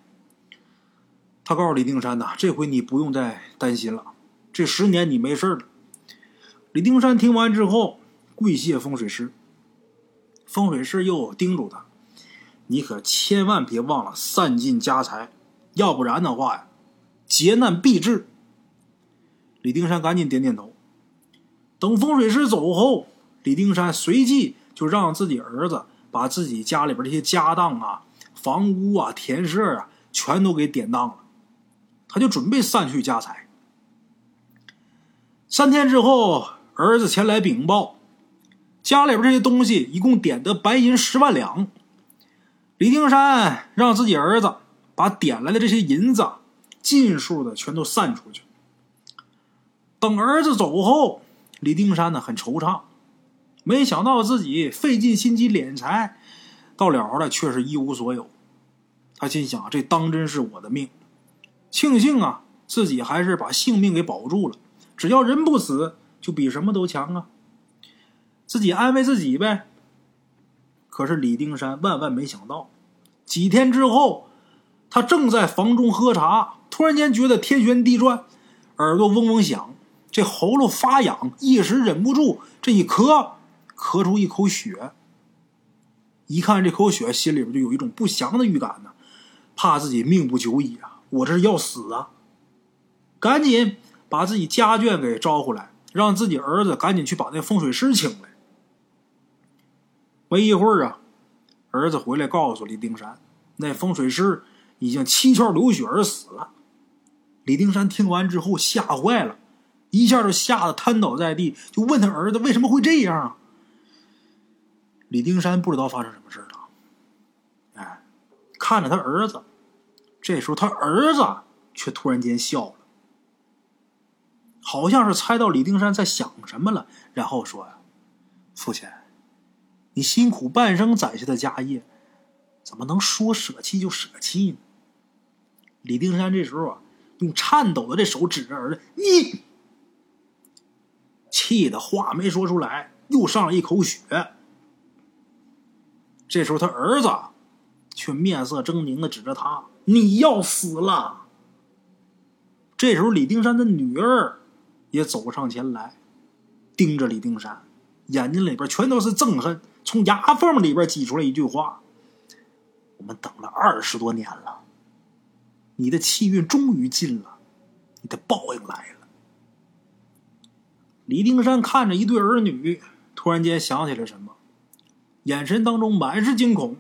[1.46, 4.08] 他告诉李丁山呐：“这回你不用再担心了，
[4.52, 5.60] 这十年你没事了。”
[6.74, 8.02] 李丁山听完之后，
[8.36, 9.32] 跪谢风水师。
[10.46, 11.86] 风水师又叮嘱他
[12.68, 15.32] ：“你可千万别忘了散尽家财，
[15.74, 16.68] 要不然的话呀，
[17.26, 18.28] 劫难必至。”
[19.62, 20.74] 李丁山赶紧点点头。
[21.80, 23.08] 等风水师走后，
[23.44, 28.04] 李丁山随即就让自己儿子把自己家里边这些家当啊、
[28.34, 31.16] 房屋啊、田舍啊，全都给典当了。
[32.10, 33.48] 他就准备散去家财。
[35.48, 37.96] 三天之后，儿子前来禀报，
[38.82, 41.68] 家里边这些东西一共点得白银十万两。
[42.78, 44.56] 李丁山让自己儿子
[44.94, 46.28] 把点来的这些银子
[46.82, 48.44] 尽数的全都散出去。
[50.00, 51.22] 等儿子走后，
[51.60, 52.82] 李丁山呢很惆怅，
[53.64, 56.18] 没想到自己费尽心机敛财，
[56.76, 58.30] 到了了却是一无所有。
[59.18, 60.90] 他心想：这当真是我的命。
[61.72, 64.56] 庆幸啊，自己还是把性命给保住了。
[64.96, 67.26] 只要人不死，就比什么都强啊！
[68.46, 69.68] 自己安慰自己呗。
[70.98, 72.72] 可是李丁山万万没想到，
[73.24, 74.30] 几天之后，
[74.90, 78.24] 他正在房中喝茶，突然间觉得天旋地转，
[78.78, 79.76] 耳朵嗡嗡响，
[80.10, 83.34] 这喉咙发痒，一时忍不住，这一咳，
[83.76, 84.90] 咳出一口血。
[86.26, 88.90] 一看这口血，心里边就有一种不祥的预感呢，
[89.56, 91.02] 怕自己命不久矣啊！
[91.12, 92.10] 我这是要死啊！
[93.20, 93.78] 赶紧
[94.10, 98.30] 把自己家眷给招呼来，让自己儿子赶紧去把那风水师请来。
[100.30, 101.00] 没一会儿啊，
[101.72, 103.20] 儿子回来告诉李丁山，
[103.58, 104.44] 那风水师
[104.80, 106.50] 已经七窍流血而死了。
[107.44, 109.38] 李丁山听完之后吓坏了，
[109.92, 113.38] 一下就吓得瘫倒在地，就问他儿子为什么会这样啊？
[115.08, 116.68] 李丁山不知道发生什么事了，
[117.76, 118.04] 哎，
[118.60, 119.44] 看着他儿子，
[120.22, 121.26] 这时候他儿子
[121.74, 122.76] 却突然间笑了，
[124.62, 127.78] 好像是猜到李丁山在想什么了，然后说：“呀，
[128.54, 128.90] 父亲。”
[129.98, 131.84] 你辛苦半生攒下的家业，
[132.62, 134.58] 怎么能说舍弃就舍弃呢？
[135.82, 136.82] 李丁山这时候啊，
[137.18, 139.42] 用颤抖的这手指着儿子，你
[141.32, 144.04] 气的话没说出来，又上了一口血。
[146.28, 147.10] 这时候他儿子
[147.96, 151.26] 却面色狰狞的指着他：“你要死了！”
[152.78, 154.42] 这时候李丁山的女儿
[154.92, 155.96] 也走上前来，
[156.76, 157.64] 盯着李丁山，
[158.06, 159.60] 眼睛里边全都是憎恨。
[159.88, 161.80] 从牙缝里边挤出来一句话
[163.00, 164.60] ：“我们等了二十多年了，
[165.78, 167.38] 你的气运终于尽了，
[168.02, 169.08] 你的报应来了。”
[171.08, 172.82] 李丁山看着一对儿女，
[173.16, 174.34] 突然间想起了什么，
[175.24, 176.76] 眼神当中满是惊恐，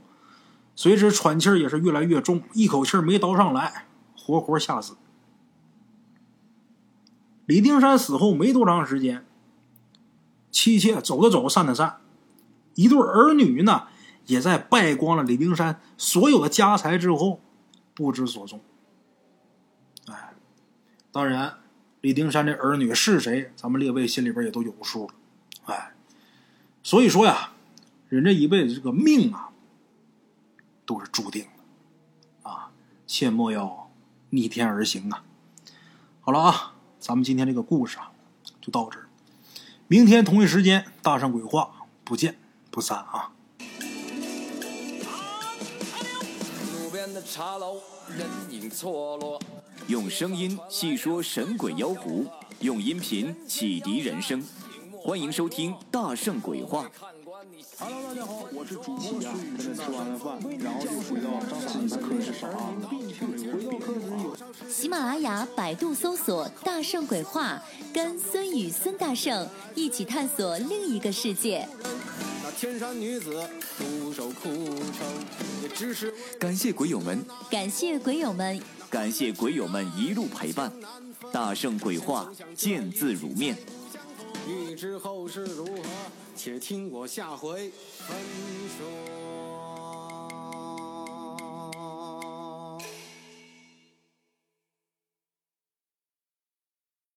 [0.76, 3.86] 随之喘气也是越来越重，一口气没倒上来，
[4.18, 4.98] 活活吓死。
[7.46, 9.26] 李丁山死后没多长时间，
[10.52, 12.02] 妻妾走的走，散的散。
[12.78, 13.88] 一对儿女呢，
[14.28, 17.42] 也在败光了李丁山所有的家财之后，
[17.96, 18.62] 不知所踪。
[20.06, 20.36] 哎，
[21.12, 21.58] 当然，
[22.02, 25.14] 李丁山这儿女是谁，咱们列位心里边也都有数了。
[25.66, 25.96] 哎，
[26.84, 27.54] 所以说呀，
[28.10, 29.50] 人这一辈子这个命啊，
[30.86, 32.70] 都是注定的啊，
[33.08, 33.90] 切莫要
[34.30, 35.24] 逆天而行啊。
[36.22, 38.12] 好了啊，咱们今天这个故事啊，
[38.62, 39.08] 就到这儿。
[39.88, 42.38] 明天同一时间，大圣鬼话不见。
[42.78, 43.32] 不散啊！
[49.88, 52.28] 用声音细说神鬼妖狐，
[52.60, 54.46] 用音频启迪人生。
[54.96, 56.86] 欢迎收听《大圣鬼话》。
[57.80, 59.32] Hello，大家好，我是主播呀。
[59.58, 62.74] 跟着吃完了饭，然后就回到自己的课室上啊。
[64.68, 67.62] 喜马拉雅、百度搜索“大圣鬼话”，
[67.94, 71.68] 跟孙宇、孙大圣一起探索另一个世界。
[72.44, 75.08] 那天山女子独守空城，
[75.62, 80.72] 也只是感谢鬼友们，感谢鬼友们，感谢鬼友们一路陪伴。
[81.32, 83.56] 大圣鬼话，见字如面。
[84.48, 85.84] 欲知后事如何，
[86.36, 87.70] 且听我下回
[88.00, 88.18] 分
[88.78, 89.27] 说。